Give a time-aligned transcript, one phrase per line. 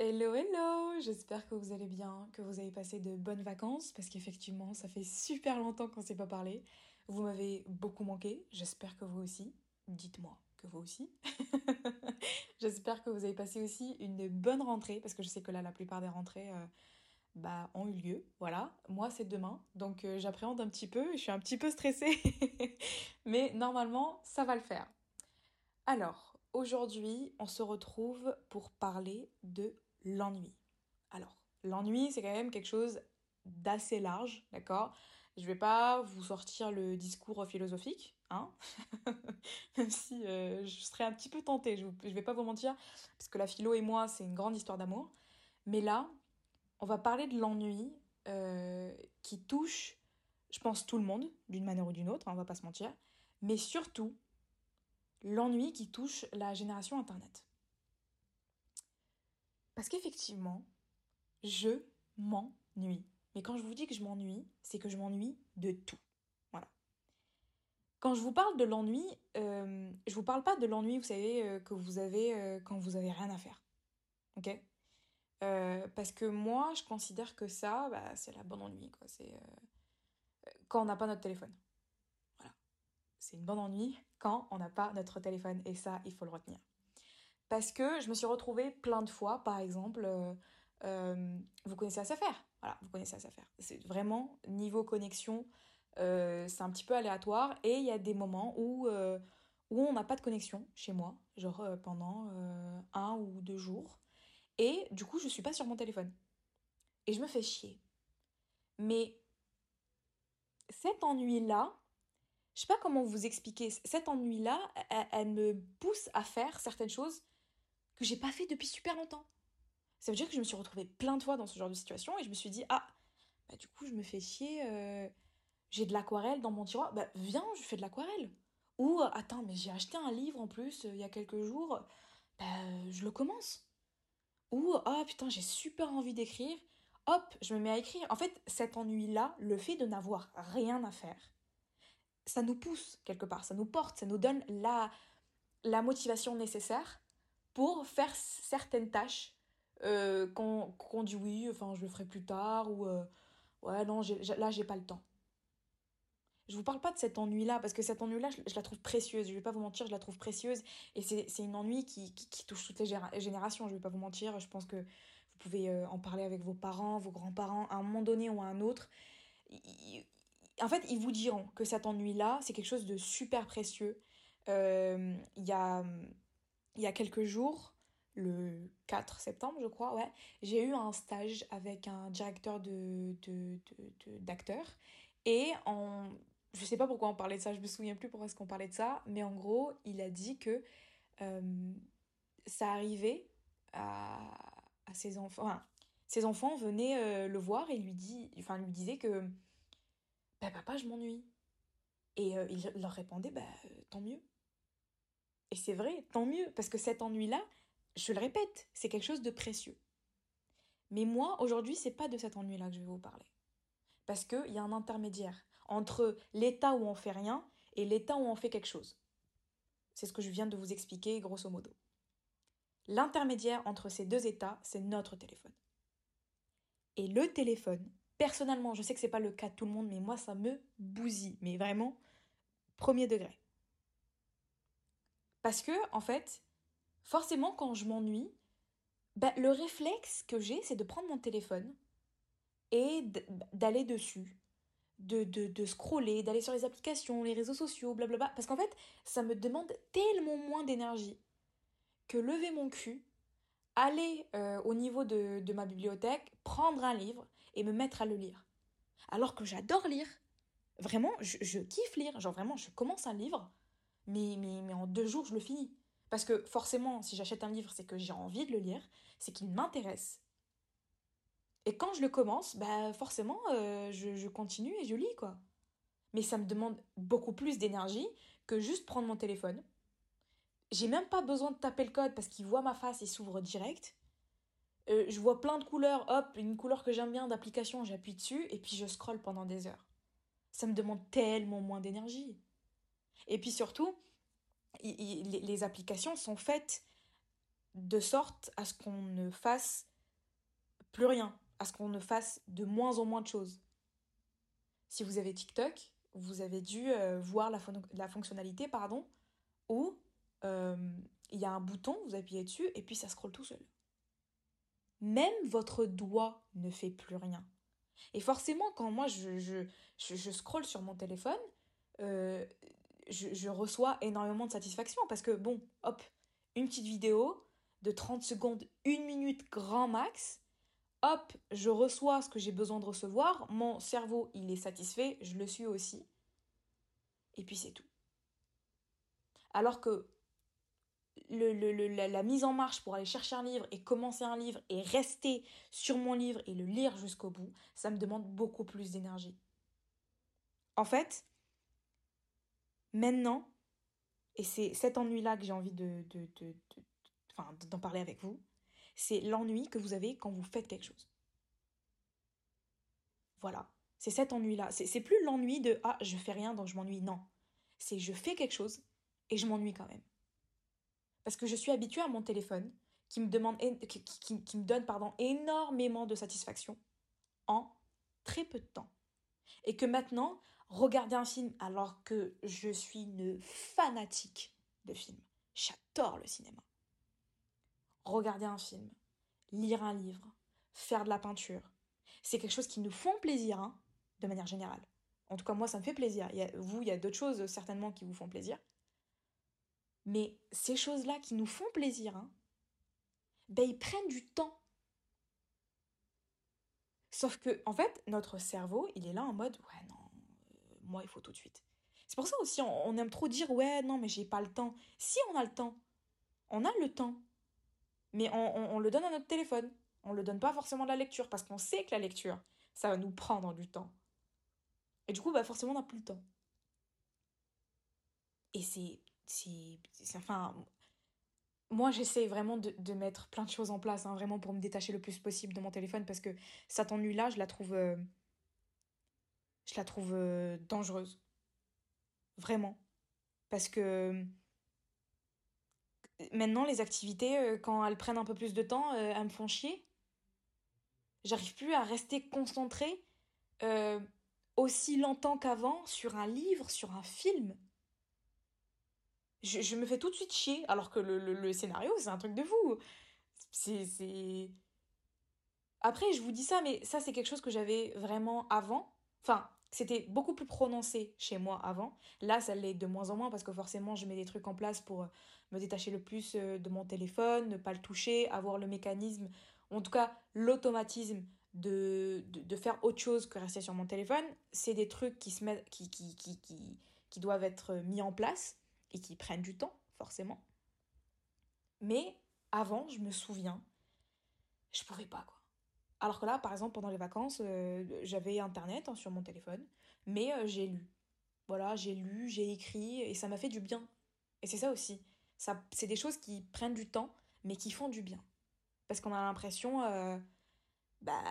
[0.00, 4.08] Hello, hello J'espère que vous allez bien, que vous avez passé de bonnes vacances, parce
[4.08, 6.62] qu'effectivement, ça fait super longtemps qu'on ne s'est pas parlé.
[7.08, 9.52] Vous m'avez beaucoup manqué, j'espère que vous aussi.
[9.88, 11.10] Dites-moi que vous aussi.
[12.60, 15.62] j'espère que vous avez passé aussi une bonne rentrée, parce que je sais que là,
[15.62, 16.66] la plupart des rentrées euh,
[17.34, 18.24] bah, ont eu lieu.
[18.38, 21.72] Voilà, moi, c'est demain, donc euh, j'appréhende un petit peu, je suis un petit peu
[21.72, 22.22] stressée,
[23.26, 24.88] mais normalement, ça va le faire.
[25.86, 29.74] Alors, aujourd'hui, on se retrouve pour parler de
[30.04, 30.54] l'ennui.
[31.10, 33.00] Alors, l'ennui, c'est quand même quelque chose
[33.44, 34.94] d'assez large, d'accord?
[35.36, 38.50] Je vais pas vous sortir le discours philosophique, hein
[39.76, 42.74] Même si euh, je serais un petit peu tentée, je, je vais pas vous mentir,
[43.16, 45.10] parce que la philo et moi, c'est une grande histoire d'amour.
[45.66, 46.10] Mais là,
[46.80, 47.92] on va parler de l'ennui
[48.28, 49.96] euh, qui touche,
[50.50, 52.64] je pense, tout le monde, d'une manière ou d'une autre, hein, on va pas se
[52.64, 52.92] mentir,
[53.42, 54.14] mais surtout
[55.22, 57.44] l'ennui qui touche la génération Internet.
[59.78, 60.66] Parce qu'effectivement,
[61.44, 61.68] je
[62.16, 63.06] m'ennuie.
[63.36, 66.00] Mais quand je vous dis que je m'ennuie, c'est que je m'ennuie de tout.
[66.50, 66.68] Voilà.
[68.00, 69.04] Quand je vous parle de l'ennui,
[69.36, 72.76] euh, je vous parle pas de l'ennui, vous savez, euh, que vous avez euh, quand
[72.76, 73.62] vous avez rien à faire.
[74.34, 74.50] Ok?
[75.44, 78.90] Euh, Parce que moi, je considère que ça, bah, c'est la bonne ennui.
[80.66, 81.54] Quand on n'a pas notre téléphone.
[82.40, 82.52] Voilà.
[83.20, 85.62] C'est une bonne ennui quand on n'a pas notre téléphone.
[85.64, 86.58] Et ça, il faut le retenir.
[87.48, 90.34] Parce que je me suis retrouvée plein de fois, par exemple, euh,
[90.84, 95.46] euh, vous connaissez faire Voilà, vous connaissez faire C'est vraiment niveau connexion,
[95.98, 99.92] euh, c'est un petit peu aléatoire et il y a des moments où, où on
[99.92, 102.30] n'a pas de connexion chez moi, genre pendant
[102.92, 103.98] un ou deux jours.
[104.58, 106.12] Et du coup, je suis pas sur mon téléphone.
[107.06, 107.80] Et je me fais chier.
[108.78, 109.18] Mais
[110.68, 111.74] cet ennui-là,
[112.54, 114.58] je sais pas comment vous expliquer, cet ennui-là,
[115.12, 117.22] elle, me pousse à faire certaines choses
[117.98, 119.24] que j'ai pas fait depuis super longtemps.
[119.98, 121.74] Ça veut dire que je me suis retrouvée plein de fois dans ce genre de
[121.74, 122.86] situation et je me suis dit, ah,
[123.48, 125.08] bah du coup, je me fais chier, euh,
[125.70, 128.30] j'ai de l'aquarelle dans mon tiroir, bah viens, je fais de l'aquarelle.
[128.78, 131.42] Ou, euh, attends, mais j'ai acheté un livre en plus euh, il y a quelques
[131.42, 131.80] jours,
[132.38, 132.44] bah
[132.90, 133.64] je le commence.
[134.52, 136.56] Ou, ah putain, j'ai super envie d'écrire,
[137.06, 138.06] hop, je me mets à écrire.
[138.10, 141.32] En fait, cet ennui-là, le fait de n'avoir rien à faire,
[142.24, 144.90] ça nous pousse quelque part, ça nous porte, ça nous donne la,
[145.64, 147.00] la motivation nécessaire
[147.58, 149.34] pour faire certaines tâches
[149.82, 153.02] euh, qu'on dit oui, enfin je le ferai plus tard, ou euh,
[153.62, 154.00] ouais, non,
[154.38, 155.02] là j'ai pas le temps.
[156.48, 159.26] Je vous parle pas de cet ennui-là, parce que cet ennui-là, je, la trouve précieuse.
[159.26, 160.62] Je vais pas vous mentir, je la trouve précieuse.
[160.94, 162.86] Et c'est une ennui qui, qui, touche toutes les
[163.20, 164.38] générations, je vais pas vous mentir.
[164.38, 167.82] Je pense que vous pouvez euh, en parler avec vos parents, vos grands-parents, à un
[167.82, 168.88] moment donné ou à un autre.
[170.60, 174.00] en fait, ils vous diront que cet ennui-là, c'est quelque chose de super précieux.
[174.46, 175.82] Il y a
[176.78, 177.74] il y a quelques jours,
[178.14, 180.10] le 4 septembre, je crois, ouais,
[180.42, 183.14] j'ai eu un stage avec un directeur de,
[184.20, 184.76] d'acteurs.
[185.24, 186.08] et en,
[186.54, 188.46] je sais pas pourquoi on parlait de ça, je me souviens plus pourquoi est-ce qu'on
[188.46, 190.62] parlait de ça, mais en gros, il a dit que
[191.20, 191.72] euh,
[192.46, 193.26] ça arrivait
[193.72, 194.18] à,
[194.86, 195.42] à ses enfants.
[195.42, 195.62] Enfin,
[196.06, 199.22] ses enfants venaient euh, le voir et lui, dit, enfin, lui disaient que
[200.40, 201.24] bah, papa, je m'ennuie.
[202.16, 203.42] Et euh, il leur répondait bah,
[203.90, 204.20] tant mieux.
[205.50, 207.42] Et c'est vrai, tant mieux, parce que cet ennui-là,
[207.96, 209.76] je le répète, c'est quelque chose de précieux.
[210.90, 213.26] Mais moi, aujourd'hui, c'est pas de cet ennui-là que je vais vous parler.
[214.06, 218.26] Parce qu'il y a un intermédiaire entre l'état où on fait rien et l'état où
[218.26, 218.98] on fait quelque chose.
[219.94, 221.70] C'est ce que je viens de vous expliquer, grosso modo.
[222.86, 225.52] L'intermédiaire entre ces deux états, c'est notre téléphone.
[226.96, 227.86] Et le téléphone,
[228.16, 230.34] personnellement, je sais que c'est pas le cas de tout le monde, mais moi, ça
[230.34, 231.36] me bousille.
[231.42, 231.96] Mais vraiment,
[232.76, 233.38] premier degré.
[235.42, 236.42] Parce que, en fait,
[237.02, 238.30] forcément, quand je m'ennuie,
[239.16, 241.74] bah, le réflexe que j'ai, c'est de prendre mon téléphone
[242.70, 243.02] et
[243.52, 244.36] d'aller dessus,
[244.98, 248.32] de, de, de scroller, d'aller sur les applications, les réseaux sociaux, blablabla.
[248.36, 251.18] Parce qu'en fait, ça me demande tellement moins d'énergie
[252.08, 253.02] que lever mon cul,
[253.76, 258.06] aller euh, au niveau de, de ma bibliothèque, prendre un livre et me mettre à
[258.06, 258.44] le lire.
[259.10, 260.08] Alors que j'adore lire.
[260.80, 262.18] Vraiment, je, je kiffe lire.
[262.20, 263.50] Genre vraiment, je commence un livre,
[264.08, 265.70] mais, mais, en deux jours, je le finis.
[266.10, 268.82] Parce que forcément, si j'achète un livre, c'est que j'ai envie de le lire,
[269.18, 270.20] c'est qu'il m'intéresse.
[271.66, 275.36] Et quand je le commence, bah forcément, euh, je, continue et je lis, quoi.
[276.14, 278.06] Mais ça me demande beaucoup plus d'énergie
[278.46, 279.62] que juste prendre mon téléphone.
[280.72, 283.42] J'ai même pas besoin de taper le code parce qu'il voit ma face et s'ouvre
[283.42, 283.94] direct.
[284.88, 288.46] Euh, je vois plein de couleurs, hop, une couleur que j'aime bien d'application, j'appuie dessus
[288.48, 289.84] et puis je scrolle pendant des heures.
[290.50, 292.38] Ça me demande tellement moins d'énergie.
[293.26, 293.96] Et puis surtout,
[294.82, 296.84] les applications sont faites
[297.74, 299.86] de sorte à ce qu'on ne fasse
[300.92, 303.60] plus rien, à ce qu'on ne fasse de moins en moins de choses.
[304.88, 307.60] Si vous avez TikTok, vous avez dû euh, voir la,
[307.92, 309.06] la, fonctionnalité pardon,
[309.68, 309.98] où
[310.44, 310.76] euh,
[311.30, 313.60] il y a un bouton, vous appuyez dessus et puis ça scrolle tout seul.
[315.00, 317.44] Même votre doigt ne fait plus rien.
[318.14, 319.64] Et forcément, quand moi je, je,
[319.98, 321.38] je, scrolle sur mon téléphone,
[322.00, 322.44] euh,
[323.08, 326.02] je, reçois énormément de satisfaction parce que, bon, hop,
[326.54, 327.44] une petite vidéo
[327.82, 330.40] de 30 secondes, une minute grand max,
[331.02, 335.36] hop, je reçois ce que j'ai besoin de recevoir, mon cerveau, il est satisfait, je
[335.36, 336.06] le suis aussi,
[337.36, 337.86] et puis c'est tout.
[339.54, 340.08] Alors que
[341.30, 345.42] la, mise en marche pour aller chercher un livre et commencer un livre et rester
[345.70, 349.36] sur mon livre et le lire jusqu'au bout, ça me demande beaucoup plus d'énergie.
[350.76, 351.24] En fait,
[352.92, 353.48] maintenant,
[354.36, 356.54] et c'est cet ennui-là que j'ai envie de, de, de,
[357.68, 358.40] d'en parler avec vous,
[358.94, 361.08] c'est l'ennui que vous avez quand vous faites quelque chose.
[363.40, 364.70] Voilà, c'est cet ennui-là.
[364.70, 367.00] C'est plus l'ennui de ah, je fais rien donc je m'ennuie.
[367.00, 367.20] Non,
[367.78, 368.82] c'est je fais quelque chose
[369.30, 370.02] et je m'ennuie quand même.
[371.24, 372.72] Parce que je suis habituée à mon téléphone
[373.08, 376.76] qui me, demande, qui me donne pardon, énormément de satisfaction
[377.46, 377.72] en
[378.24, 378.90] très peu de temps.
[379.64, 384.54] Et que maintenant, regarder un film alors que je suis une fanatique
[384.84, 385.20] de films.
[385.54, 386.62] J'adore le cinéma
[388.12, 388.88] regarder un film,
[389.52, 390.26] lire un livre,
[390.72, 391.62] faire de la peinture.
[392.22, 393.78] C'est quelque chose qui nous font plaisir, hein,
[394.20, 394.80] de manière générale.
[395.28, 396.28] En tout cas, moi, ça me fait plaisir.
[396.56, 398.58] Vous, il y a d'autres choses certainement qui vous font plaisir.
[400.06, 402.30] Mais ces choses-là qui nous font plaisir, hein,
[403.48, 404.58] ben, ils prennent du temps.
[407.10, 410.07] Sauf que, en fait, notre cerveau, il est là en mode, ouais, non,
[410.88, 411.62] moi, il faut tout de suite.
[412.08, 414.74] C'est pour ça aussi, on, aime trop dire, ouais, non, mais j'ai pas le temps.
[414.96, 415.76] Si on a le temps,
[416.48, 417.14] on a le temps.
[418.14, 419.70] Mais on, le donne à notre téléphone.
[420.02, 422.40] On le donne pas forcément à la lecture parce qu'on sait que la lecture,
[422.72, 423.92] ça va nous prendre du temps.
[425.06, 426.22] Et du coup, bah forcément, on n'a plus le temps.
[428.54, 428.98] Et c'est.
[430.16, 430.54] Enfin.
[431.70, 434.90] Moi, j'essaie vraiment de, mettre plein de choses en place, hein, vraiment pour me détacher
[434.90, 436.30] le plus possible de mon téléphone parce que
[436.66, 437.74] cette ennui-là, je la trouve.
[437.74, 437.94] Euh,
[439.68, 441.20] je la trouve euh, dangereuse.
[442.38, 442.78] Vraiment.
[443.50, 444.24] Parce que
[446.32, 449.28] maintenant, les activités, euh, quand elles prennent un peu plus de temps, euh, elles me
[449.28, 449.86] font chier.
[451.24, 453.04] J'arrive plus à rester concentrée
[454.54, 457.56] aussi longtemps qu'avant sur un livre, sur un film.
[459.42, 462.34] Je, me fais tout de suite chier, alors que le, le, scénario, c'est un truc
[462.34, 462.78] de fou.
[463.50, 464.50] C'est.
[465.80, 468.96] Après, je vous dis ça, mais ça, c'est quelque chose que j'avais vraiment avant.
[469.22, 471.96] Enfin, c'était beaucoup plus prononcé chez moi avant.
[472.20, 474.54] Là, ça l'est de moins en moins parce que forcément, je mets des trucs en
[474.54, 475.06] place pour euh,
[475.52, 479.28] me détacher le plus euh, de mon téléphone, ne pas le toucher, avoir le mécanisme,
[479.70, 481.22] en tout cas l'automatisme
[481.54, 484.24] de, de, faire autre chose que rester sur mon téléphone.
[484.52, 486.38] C'est des trucs qui, se mettent, qui, qui, qui,
[487.10, 488.56] qui, doivent être mis en place
[488.92, 490.40] et qui prennent du temps, forcément.
[491.80, 492.16] Mais
[492.52, 493.60] avant, je me souviens,
[494.72, 495.37] je pouvais pas, quoi.
[496.00, 499.64] Alors que là, par exemple, pendant les vacances, euh, j'avais Internet hein, sur mon téléphone,
[500.06, 500.86] mais euh, j'ai lu.
[501.48, 503.86] Voilà, j'ai lu, j'ai écrit, et ça m'a fait du bien.
[504.42, 505.02] Et c'est ça aussi.
[505.72, 507.14] C'est des choses qui prennent du temps,
[507.44, 508.22] mais qui font du bien.
[508.86, 510.18] Parce qu'on a l'impression, euh,
[511.00, 511.22] bah,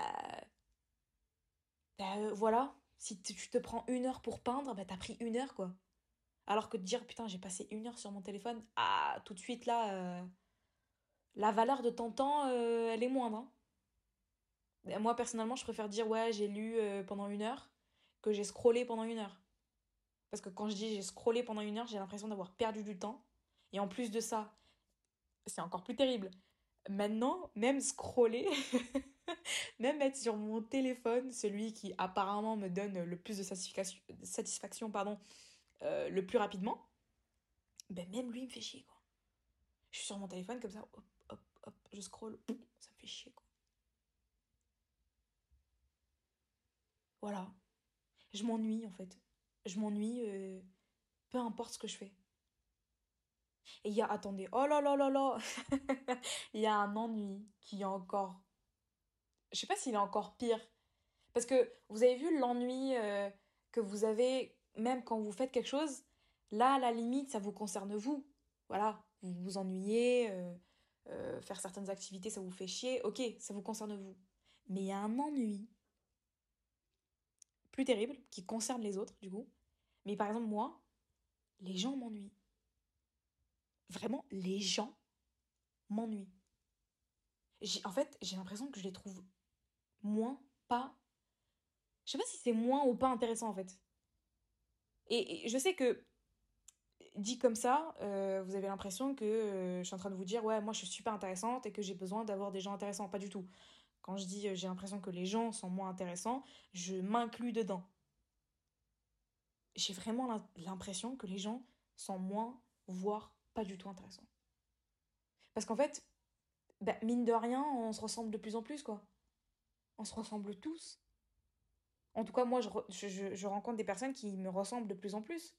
[1.97, 5.53] bah voilà, si tu te prends une heure pour peindre, bah t'as pris une heure,
[5.55, 5.73] quoi.
[6.47, 9.39] Alors que de dire, putain, j'ai passé une heure sur mon téléphone, ah, tout de
[9.39, 10.23] suite, là,
[11.35, 13.37] la valeur de ton temps, elle est moindre.
[13.37, 13.51] Hein.
[14.99, 17.69] Moi, personnellement, je préfère dire ouais, j'ai lu euh, pendant une heure
[18.21, 19.41] que j'ai scrollé pendant une heure.
[20.31, 22.97] Parce que quand je dis j'ai scrollé pendant une heure, j'ai l'impression d'avoir perdu du
[22.97, 23.23] temps.
[23.73, 24.53] Et en plus de ça,
[25.45, 26.31] c'est encore plus terrible.
[26.89, 28.47] Maintenant, même scroller,
[29.79, 34.89] même être sur mon téléphone, celui qui apparemment me donne le plus de satisfaction, satisfaction
[34.89, 35.19] pardon,
[35.81, 36.89] euh, le plus rapidement,
[37.89, 38.97] ben même lui me fait chier quoi.
[39.91, 43.07] Je suis sur mon téléphone comme ça, hop, hop, hop, je scroll, ça me fait
[43.07, 43.46] chier quoi.
[47.21, 47.47] Voilà.
[48.33, 49.17] Je m'ennuie en fait.
[49.65, 50.61] Je m'ennuie euh,
[51.29, 52.13] peu importe ce que je fais.
[53.83, 55.37] Et il y a, attendez, oh là là là là,
[56.53, 58.41] il y a un ennui qui est encore,
[59.51, 60.59] je sais pas s'il est encore pire.
[61.33, 63.29] Parce que vous avez vu l'ennui euh,
[63.71, 66.03] que vous avez même quand vous faites quelque chose,
[66.51, 68.25] là à la limite ça vous concerne vous.
[68.69, 70.29] Voilà, vous vous ennuyez,
[71.09, 74.17] euh, faire certaines activités ça vous fait chier, ok, ça vous concerne vous.
[74.69, 75.69] Mais il y a un ennui
[77.77, 79.47] plus terrible, qui concerne les autres, du coup.
[80.03, 80.81] Mais par exemple, moi,
[81.59, 82.33] les gens m'ennuient.
[83.89, 84.97] Vraiment, les gens
[85.87, 86.33] m'ennuient.
[87.85, 89.23] En fait, j'ai l'impression que je les trouve
[90.01, 90.97] moins pas.
[92.05, 93.77] Je sais pas si c'est moins ou pas intéressant en fait.
[95.09, 96.03] Et, je sais que
[97.15, 100.25] dit comme ça, euh, vous avez l'impression que euh, je suis en train de vous
[100.25, 103.07] dire ouais moi je suis super intéressante et que j'ai besoin d'avoir des gens intéressants.
[103.07, 103.47] Pas du tout.
[104.01, 107.83] Quand je dis euh, j'ai l'impression que les gens sont moins intéressants, je m'inclus dedans.
[109.75, 111.63] J'ai vraiment l'impression que les gens
[111.95, 114.27] sont moins, voire pas du tout intéressants.
[115.53, 116.03] Parce qu'en fait,
[116.81, 119.03] bah, mine de rien, on se ressemble de plus en plus, quoi.
[119.97, 120.99] On se ressemble tous.
[122.13, 125.21] En tout cas, moi, je, je, rencontre des personnes qui me ressemblent de plus en
[125.21, 125.55] plus.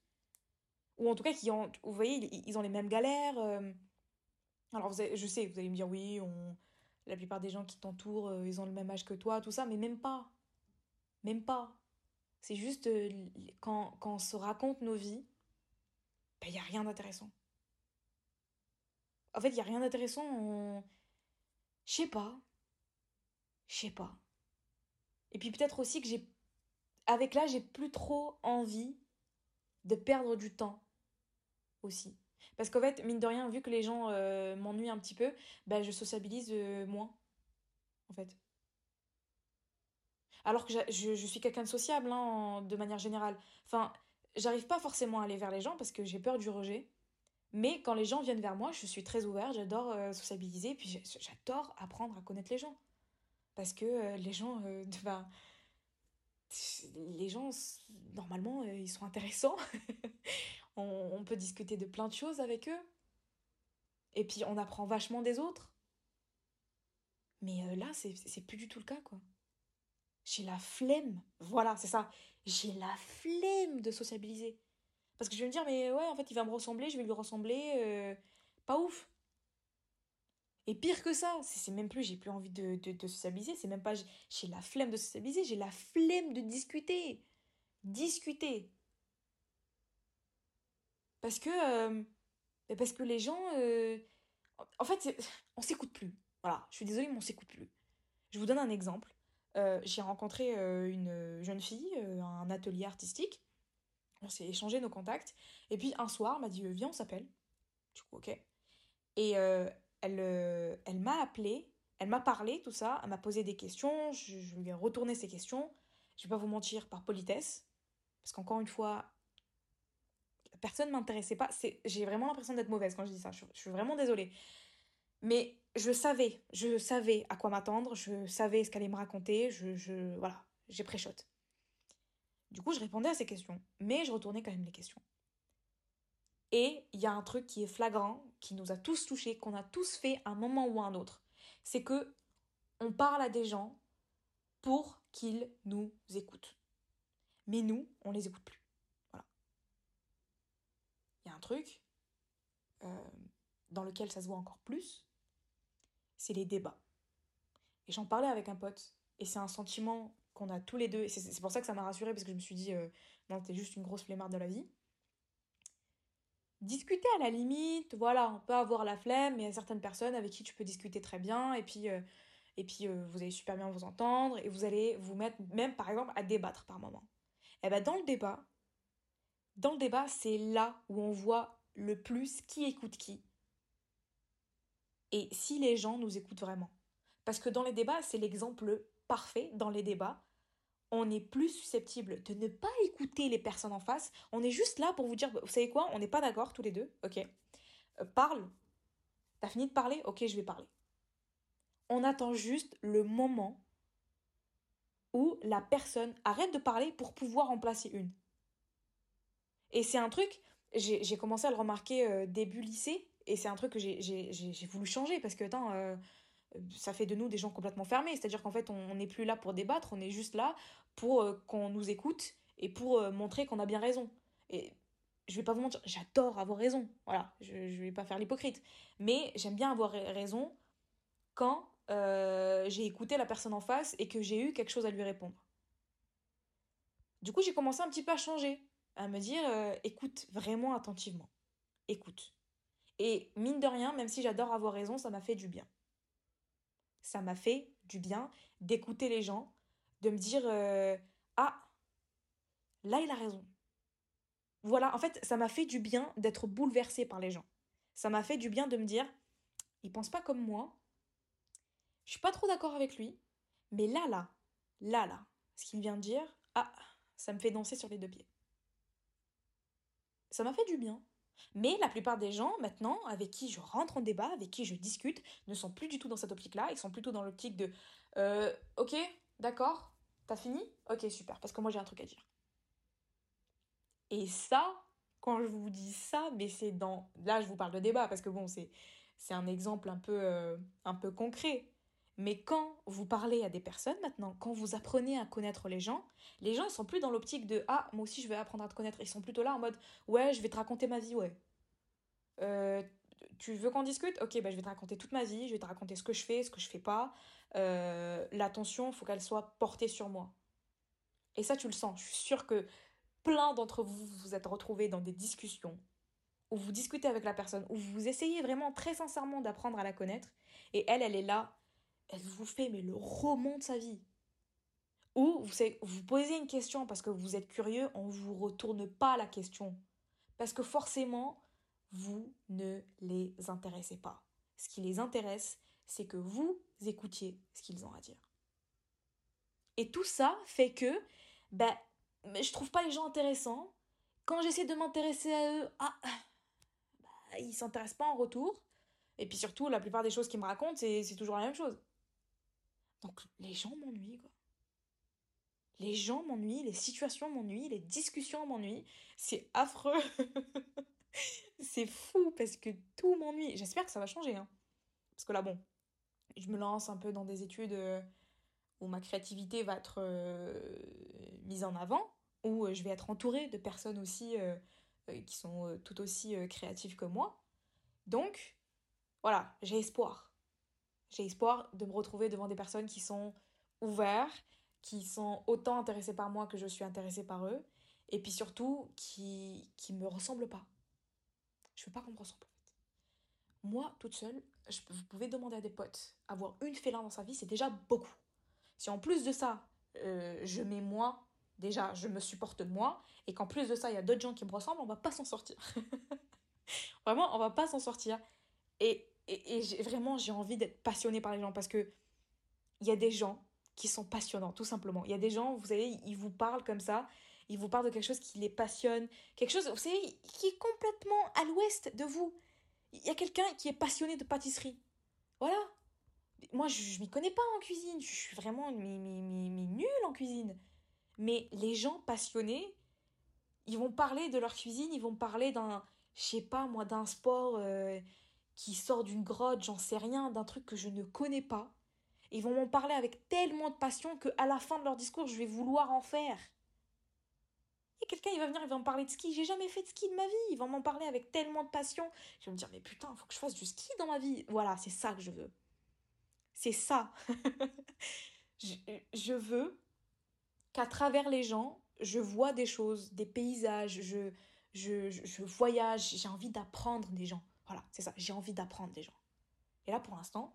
[0.98, 3.38] Ou en tout cas, qui ont, vous voyez, ils ont les mêmes galères.
[3.38, 3.72] Euh.
[4.72, 6.56] Alors, je sais, vous allez me dire, oui, on,
[7.08, 9.50] la plupart des gens qui t'entourent, euh, ils ont le même âge que toi, tout
[9.50, 10.30] ça, mais même pas.
[11.24, 11.76] Même pas.
[12.40, 13.10] C'est juste, euh,
[13.60, 15.24] quand, quand on se raconte nos vies,
[16.42, 17.30] il ben, n'y a rien d'intéressant.
[19.34, 20.84] En fait, il n'y a rien d'intéressant.
[21.84, 22.40] Je sais pas.
[23.66, 24.16] Je sais pas.
[25.32, 26.28] Et puis peut-être aussi que j'ai.
[27.06, 28.98] Avec là, j'ai plus trop envie
[29.84, 30.82] de perdre du temps
[31.82, 32.16] aussi.
[32.58, 35.32] Parce qu'en fait, mine de rien, vu que les gens euh, m'ennuient un petit peu,
[35.68, 37.14] bah, je sociabilise euh, moins.
[38.10, 38.36] En fait.
[40.44, 43.38] Alors que je, suis quelqu'un de sociable, hein, de manière générale.
[43.66, 43.92] Enfin,
[44.34, 46.88] j'arrive pas forcément à aller vers les gens parce que j'ai peur du rejet.
[47.52, 51.00] Mais quand les gens viennent vers moi, je suis très ouverte, j'adore euh, sociabiliser, puis
[51.20, 52.76] j'adore apprendre à connaître les gens.
[53.54, 54.60] Parce que les gens,
[56.96, 57.50] les gens,
[58.14, 59.56] normalement, ils sont intéressants.
[60.78, 62.80] on, peut discuter de plein de choses avec eux.
[64.14, 65.70] Et puis on apprend vachement des autres.
[67.42, 69.20] Mais là, c'est plus du tout le cas, quoi.
[70.24, 71.20] J'ai la flemme.
[71.40, 72.10] Voilà, c'est ça.
[72.44, 74.58] J'ai la flemme de sociabiliser.
[75.16, 76.96] Parce que je vais me dire, mais ouais, en fait, il va me ressembler, je
[76.96, 77.72] vais lui ressembler.
[77.76, 78.14] Euh,
[78.66, 79.08] pas ouf.
[80.66, 83.82] Et pire que ça, c'est même plus, j'ai plus envie de, de, sociabiliser, c'est même
[83.82, 87.24] pas, j'ai la flemme de sociabiliser, j'ai la flemme de discuter.
[87.84, 88.70] Discuter.
[91.20, 92.02] Parce que, euh,
[92.76, 93.98] parce que les gens, euh,
[94.78, 95.16] en fait,
[95.56, 96.14] on s'écoute plus.
[96.42, 97.68] Voilà, je suis désolée, mais on s'écoute plus.
[98.30, 99.12] Je vous donne un exemple.
[99.82, 100.52] j'ai rencontré
[100.88, 103.42] une jeune fille, un atelier artistique,
[104.22, 105.34] on s'est échangé nos contacts.
[105.70, 107.26] Et puis un soir, elle m'a dit euh, Viens, on s'appelle.
[107.94, 108.28] Du coup, ok.
[109.16, 109.68] Et euh,
[110.00, 113.00] elle, euh, elle m'a appelé, elle m'a parlé, tout ça.
[113.02, 114.12] Elle m'a posé des questions.
[114.12, 115.70] Je, lui ai retourné ces questions.
[116.16, 117.66] Je vais pas vous mentir, par politesse.
[118.22, 119.10] Parce qu'encore une fois,
[120.60, 121.48] personne m'intéressait pas.
[121.84, 123.30] J'ai vraiment l'impression d'être mauvaise quand je dis ça.
[123.30, 124.32] Je, suis vraiment désolée.
[125.22, 127.94] Mais je savais, je savais à quoi m'attendre.
[127.94, 129.50] Je savais ce qu'elle allait me raconter.
[129.50, 131.14] Je, voilà, j'ai pré-shot.
[132.50, 135.02] Du coup, je répondais à ces questions, mais je retournais quand même les questions.
[136.50, 139.54] Et il y a un truc qui est flagrant, qui nous a tous touchés, qu'on
[139.54, 141.22] a tous fait à un moment ou à un autre.
[141.62, 142.14] C'est que
[142.80, 143.78] on parle à des gens
[144.62, 146.56] pour qu'ils nous écoutent.
[147.46, 148.60] Mais nous, on les écoute plus.
[151.28, 151.82] Il y a un truc
[152.84, 153.04] euh,
[153.70, 155.06] dans lequel ça se voit encore plus,
[156.16, 156.80] c'est les débats.
[157.86, 161.06] Et j'en parlais avec un pote, et c'est un sentiment qu'on a tous les deux.
[161.06, 162.88] C'est pour ça que ça m'a rassurée, parce que je me suis dit, euh,
[163.28, 164.66] non, t'es juste une grosse flemmarde de la vie.
[166.62, 169.82] Discuter à la limite, voilà, on peut avoir la flemme, mais il y a certaines
[169.82, 172.00] personnes avec qui tu peux discuter très bien, et puis, euh,
[172.56, 175.90] et puis vous allez super bien vous entendre, et vous allez vous mettre même, par
[175.90, 177.04] exemple, à débattre par moment.
[177.62, 178.42] Et eh ben dans le débat,
[179.58, 183.22] dans le débat, c'est là où on voit le plus qui écoute qui.
[185.12, 186.70] Et si les gens nous écoutent vraiment.
[187.24, 190.22] Parce que dans les débats, c'est l'exemple parfait dans les débats
[190.90, 194.10] on est plus susceptible de ne pas écouter les personnes en face.
[194.32, 196.62] On est juste là pour vous dire, vous savez quoi, on n'est pas d'accord tous
[196.62, 197.18] les deux, ok
[198.00, 198.48] euh, Parle.
[199.40, 200.66] T'as fini de parler Ok, je vais parler.
[201.88, 203.60] On attend juste le moment
[205.12, 208.10] où la personne arrête de parler pour pouvoir en placer une.
[209.72, 210.40] Et c'est un truc,
[210.74, 214.86] j'ai commencé à le remarquer euh, début lycée, et c'est un truc que j'ai voulu
[214.86, 215.96] changer parce que, euh,
[216.74, 218.16] ça fait de nous des gens complètement fermés.
[218.16, 220.54] C'est-à-dire qu'en fait, on n'est plus là pour débattre, on est juste là
[220.96, 224.10] pour euh, qu'on nous écoute et pour montrer qu'on a bien raison.
[224.50, 224.72] Et
[225.28, 226.88] je vais pas vous mentir, j'adore avoir raison.
[227.04, 228.62] Voilà, je, ne vais pas faire l'hypocrite.
[228.98, 230.56] Mais j'aime bien avoir raison
[231.34, 235.02] quand j'ai écouté la personne en face et que j'ai eu quelque chose à lui
[235.02, 235.36] répondre.
[237.22, 238.60] Du coup, j'ai commencé un petit peu à changer,
[238.98, 239.42] à me dire
[239.84, 241.30] écoute vraiment attentivement.
[241.88, 242.34] Écoute.
[242.98, 245.66] Et mine de rien, même si j'adore avoir raison, ça m'a fait du bien
[247.08, 249.52] ça m'a fait du bien d'écouter les gens,
[250.02, 250.96] de me dire euh,
[251.36, 251.58] Ah,
[252.84, 253.44] là il a raison.
[254.62, 257.46] Voilà, en fait, ça m'a fait du bien d'être bouleversée par les gens.
[257.94, 259.06] Ça m'a fait du bien de me dire
[259.82, 260.76] Il pense pas comme moi.
[262.04, 263.18] Je suis pas trop d'accord avec lui,
[263.70, 264.30] Mais là, là,
[264.80, 265.26] là, là,
[265.56, 266.22] ce qu'il vient de dire,
[266.54, 266.72] ah,
[267.16, 268.26] ça me fait danser sur les deux pieds.
[270.38, 271.02] Ça m'a fait du bien.
[271.56, 274.76] Mais la plupart des gens, maintenant, avec qui je rentre en débat, avec qui je
[274.76, 276.68] discute, ne sont plus du tout dans cette optique-là.
[276.70, 277.72] Ils sont plutôt dans l'optique de
[278.18, 278.94] euh, Ok,
[279.40, 279.92] d'accord,
[280.28, 280.62] t'as fini?
[280.90, 282.24] Ok, super, parce que moi j'ai un truc à dire.
[284.10, 284.64] Et ça,
[285.20, 287.10] quand je vous dis ça, mais c'est dans.
[287.24, 288.70] Là, je vous parle de débat, parce que bon, c'est,
[289.30, 291.68] un exemple un peu, euh, un peu concret.
[292.18, 296.04] Mais quand vous parlez à des personnes maintenant, quand vous apprenez à connaître les gens,
[296.40, 298.68] les gens ils sont plus dans l'optique de ah moi aussi je vais apprendre à
[298.68, 301.14] te connaître, ils sont plutôt là en mode ouais je vais te raconter ma vie
[301.14, 301.32] ouais.
[302.40, 302.82] Euh,
[303.38, 304.20] tu veux qu'on discute?
[304.20, 306.12] Ok bah je vais te raconter toute ma vie, je vais te raconter ce que
[306.12, 307.14] je fais, ce que je fais pas.
[307.54, 310.34] Euh, L'attention faut qu'elle soit portée sur moi.
[311.36, 312.00] Et ça tu le sens.
[312.00, 312.66] Je suis sûre que
[313.22, 315.78] plein d'entre vous vous êtes retrouvés dans des discussions
[316.50, 319.92] où vous discutez avec la personne, où vous essayez vraiment très sincèrement d'apprendre à la
[319.92, 320.28] connaître,
[320.72, 321.57] et elle elle est là
[322.08, 324.00] elle vous fait mais le roman de sa vie.
[325.14, 328.88] Ou vous, vous posez une question parce que vous êtes curieux, on ne vous retourne
[328.88, 329.76] pas la question.
[330.36, 331.42] Parce que forcément,
[331.92, 334.22] vous ne les intéressez pas.
[334.56, 338.28] Ce qui les intéresse, c'est que vous écoutiez ce qu'ils ont à dire.
[339.76, 341.00] Et tout ça fait que,
[341.50, 341.74] ben,
[342.24, 343.72] je trouve pas les gens intéressants.
[344.24, 345.94] Quand j'essaie de m'intéresser à eux, ah,
[347.00, 348.62] bah, ils s'intéressent pas en retour.
[349.18, 351.76] Et puis surtout, la plupart des choses qu'ils me racontent, c'est toujours la même chose.
[353.02, 354.30] Donc les gens m'ennuient, quoi.
[355.80, 358.84] Les gens m'ennuient, les situations m'ennuient, les discussions m'ennuient.
[359.16, 360.00] C'est affreux.
[361.60, 363.56] c'est fou parce que tout m'ennuie.
[363.56, 364.34] J'espère que ça va changer.
[364.34, 364.48] Hein.
[365.12, 365.58] Parce que là, bon,
[366.36, 368.00] je me lance un peu dans des études euh,
[368.80, 370.52] où ma créativité va être euh,
[371.44, 372.12] mise en avant,
[372.42, 374.36] où euh, je vais être entourée de personnes aussi
[375.24, 377.42] qui sont tout aussi créatives que moi.
[378.06, 378.58] Donc,
[379.22, 380.27] voilà, j'ai espoir.
[381.10, 383.34] J'ai espoir de me retrouver devant des personnes qui sont
[383.80, 384.44] ouvertes,
[384.82, 387.62] qui sont autant intéressées par moi que je suis intéressée par eux,
[388.10, 390.64] et puis surtout qui qui me ressemblent pas.
[391.74, 392.44] Je veux pas qu'on me ressemble.
[393.64, 394.42] Moi, toute seule,
[394.88, 398.14] vous pouvez demander à des potes, avoir une félin dans sa vie, c'est déjà beaucoup.
[398.76, 399.66] Si en plus de ça,
[399.96, 401.26] euh, je mets moi,
[401.58, 404.34] déjà, je me supporte moi, et qu'en plus de ça, il y a d'autres gens
[404.34, 405.56] qui me ressemblent, on va pas s'en sortir.
[407.04, 408.18] Vraiment, on va pas s'en sortir.
[408.80, 411.92] Et et, vraiment, j'ai envie d'être passionnée par les gens parce que
[412.80, 413.42] il y a des gens
[413.76, 415.04] qui sont passionnants, tout simplement.
[415.04, 417.08] Il y a des gens, vous savez, ils vous parlent comme ça,
[417.48, 420.58] ils vous parlent de quelque chose qui les passionne, quelque chose, vous savez, qui est
[420.58, 422.34] complètement à l'ouest de vous.
[422.92, 424.78] Il y a quelqu'un qui est passionné de pâtisserie.
[425.40, 425.58] Voilà.
[426.52, 430.56] Moi, je, je m'y connais pas en cuisine, je suis vraiment nulle en cuisine.
[431.18, 432.74] Mais les gens passionnés,
[433.66, 437.06] ils vont parler de leur cuisine, ils vont parler d'un, je sais pas moi, d'un
[437.06, 437.56] sport.
[437.58, 438.00] Euh,
[438.58, 441.72] qui sort d'une grotte, j'en sais rien, d'un truc que je ne connais pas.
[442.32, 445.28] Ils vont m'en parler avec tellement de passion que à la fin de leur discours,
[445.28, 446.36] je vais vouloir en faire.
[448.02, 449.32] Et quelqu'un, il va venir, il va me parler de ski.
[449.32, 450.32] J'ai jamais fait de ski de ma vie.
[450.50, 452.04] Ils vont m'en parler avec tellement de passion.
[452.40, 454.44] Je vais me dire, mais putain, faut que je fasse du ski dans ma vie.
[454.48, 455.52] Voilà, c'est ça que je veux.
[456.52, 457.12] C'est ça.
[458.58, 459.80] je, veux
[460.72, 464.32] qu'à travers les gens, je vois des choses, des paysages, je,
[464.74, 467.42] je, je voyage, j'ai envie d'apprendre des gens.
[467.68, 468.12] Voilà, c'est ça.
[468.16, 469.14] J'ai envie d'apprendre des gens.
[469.86, 470.54] Et là, pour l'instant,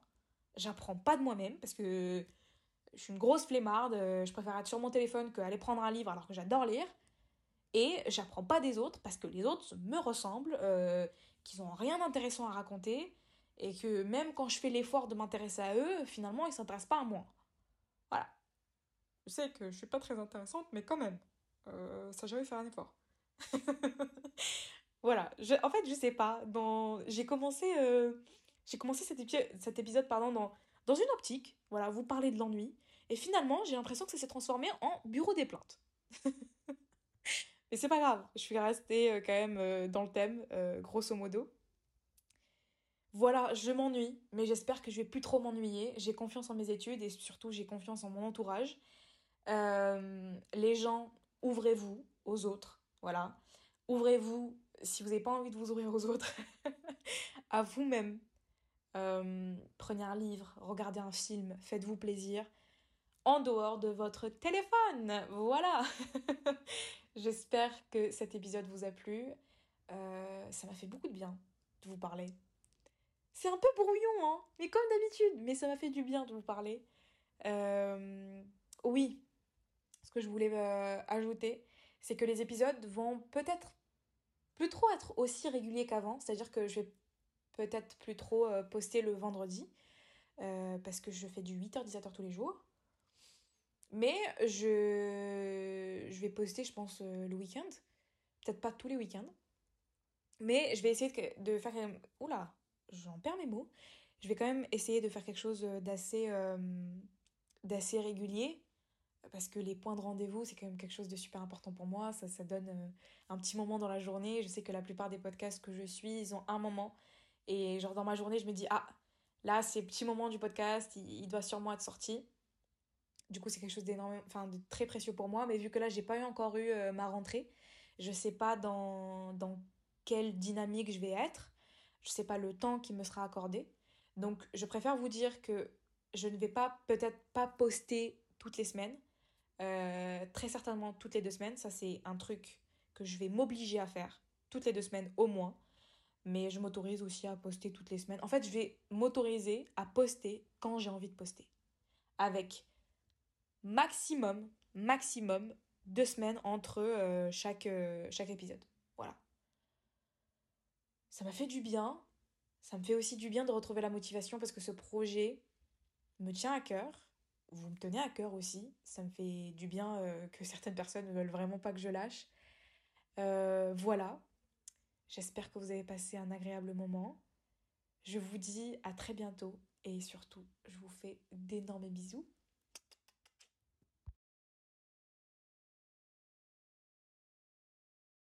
[0.57, 2.25] j'apprends pas de moi-même parce que
[2.93, 3.93] je suis une grosse flemmarde.
[3.93, 6.85] Euh, je préfère être sur mon téléphone qu'aller prendre un livre alors que j'adore lire.
[7.73, 11.07] Et j'apprends pas des autres parce que les autres me ressemblent, euh,
[11.43, 13.15] qu'ils ont rien d'intéressant à raconter
[13.57, 16.99] et que même quand je fais l'effort de m'intéresser à eux, finalement, ils s'intéressent pas
[16.99, 17.25] à moi.
[18.11, 18.27] Voilà.
[19.25, 21.17] Je sais que je suis pas très intéressante, mais quand même,
[21.67, 22.93] euh, ça j'avais faire un effort.
[25.03, 25.29] Voilà,
[25.63, 26.41] en fait, je sais pas.
[27.07, 28.13] J'ai commencé, euh,
[28.65, 29.19] j'ai commencé cet,
[29.59, 30.53] cet épisode pardon, dans,
[30.85, 31.57] dans une optique.
[31.69, 32.73] Voilà, vous parlez de l'ennui.
[33.09, 35.79] Et finalement, j'ai l'impression que ça s'est transformé en bureau des plaintes.
[36.25, 40.45] Mais c'est pas grave, je suis restée euh, quand même euh, dans le thème,
[40.81, 41.51] grosso modo.
[43.15, 45.93] Voilà, je m'ennuie, mais j'espère que je vais plus trop m'ennuyer.
[45.97, 48.79] J'ai confiance en mes études et surtout j'ai confiance en mon entourage.
[49.47, 51.11] les gens,
[51.43, 52.81] ouvrez-vous aux autres.
[53.03, 53.37] Voilà.
[53.87, 56.35] Ouvrez-vous si vous n'avez pas envie de vous ouvrir aux autres,
[57.49, 58.19] à vous-même.
[58.95, 62.45] Euh, prenez un livre, regardez un film, faites-vous plaisir
[63.25, 65.25] en dehors de votre téléphone.
[65.31, 65.83] Voilà.
[67.15, 69.25] J'espère que cet épisode vous a plu.
[69.91, 71.35] Euh, ça m'a fait beaucoup de bien
[71.81, 72.33] de vous parler.
[73.33, 76.33] C'est un peu brouillon, hein, mais comme d'habitude, mais ça m'a fait du bien de
[76.33, 76.85] vous parler.
[77.45, 78.43] Euh,
[78.83, 79.19] oui,
[80.03, 80.53] ce que je voulais
[81.07, 81.65] ajouter,
[81.99, 83.73] c'est que les épisodes vont peut-être
[84.55, 86.19] plus trop être aussi régulier qu'avant.
[86.19, 86.91] C'est-à-dire que je vais
[87.53, 89.69] peut-être plus trop euh, poster le vendredi.
[90.41, 92.65] Euh, parce que je fais du 8h-17h tous les jours.
[93.91, 94.15] Mais
[94.47, 97.69] je, vais poster, je pense, euh, le week-end.
[98.43, 99.27] Peut-être pas tous les week-ends.
[100.39, 101.73] Mais je vais essayer de, de faire...
[102.19, 102.53] Oula,
[102.91, 103.69] j'en perds mes mots.
[104.21, 106.29] Je vais quand même essayer de faire quelque chose d'assez
[107.63, 108.62] d'assez régulier.
[109.33, 111.87] Parce que les points de rendez-vous, c'est quand même quelque chose de super important pour
[111.87, 112.13] moi.
[112.13, 112.87] Ça, ça donne euh,
[113.29, 114.43] un petit moment dans la journée.
[114.43, 116.95] Je sais que la plupart des podcasts que je suis, ils ont un moment.
[117.47, 118.87] Et genre dans ma journée, je me dis, ah,
[119.43, 122.23] là, c'est le petit moment du podcast, il, doit sûrement être sorti.
[123.31, 125.47] Du coup, c'est quelque chose d'énorme, enfin, de très précieux pour moi.
[125.47, 127.49] Mais vu que là, j'ai pas encore eu euh, ma rentrée,
[127.97, 129.59] je sais pas dans, dans
[130.05, 131.51] quelle dynamique je vais être.
[132.03, 133.67] Je sais pas le temps qui me sera accordé.
[134.15, 135.71] Donc, je préfère vous dire que
[136.13, 138.95] je ne vais pas, peut-être pas poster toutes les semaines.
[139.63, 141.57] Euh, très certainement toutes les deux semaines.
[141.57, 142.59] Ça, c'est un truc
[142.93, 145.55] que je vais m'obliger à faire toutes les deux semaines au moins.
[146.25, 148.19] Mais je m'autorise aussi à poster toutes les semaines.
[148.21, 151.47] En fait, je vais m'autoriser à poster quand j'ai envie de poster.
[152.17, 152.65] Avec
[153.63, 155.53] maximum, maximum
[155.85, 158.63] deux semaines entre euh, euh, chaque épisode.
[158.95, 159.15] Voilà.
[161.09, 161.99] Ça m'a fait du bien.
[162.61, 165.41] Ça me fait aussi du bien de retrouver la motivation parce que ce projet
[166.19, 167.02] me tient à cœur.
[167.53, 168.73] Vous me tenez à cœur aussi.
[168.83, 171.89] Ça me fait du bien euh, que certaines personnes ne veulent vraiment pas que je
[171.89, 172.27] lâche.
[173.17, 174.19] voilà.
[175.07, 177.19] J'espère que vous avez passé un agréable moment.
[178.03, 182.25] Je vous dis à très bientôt et surtout, je vous fais d'énormes bisous.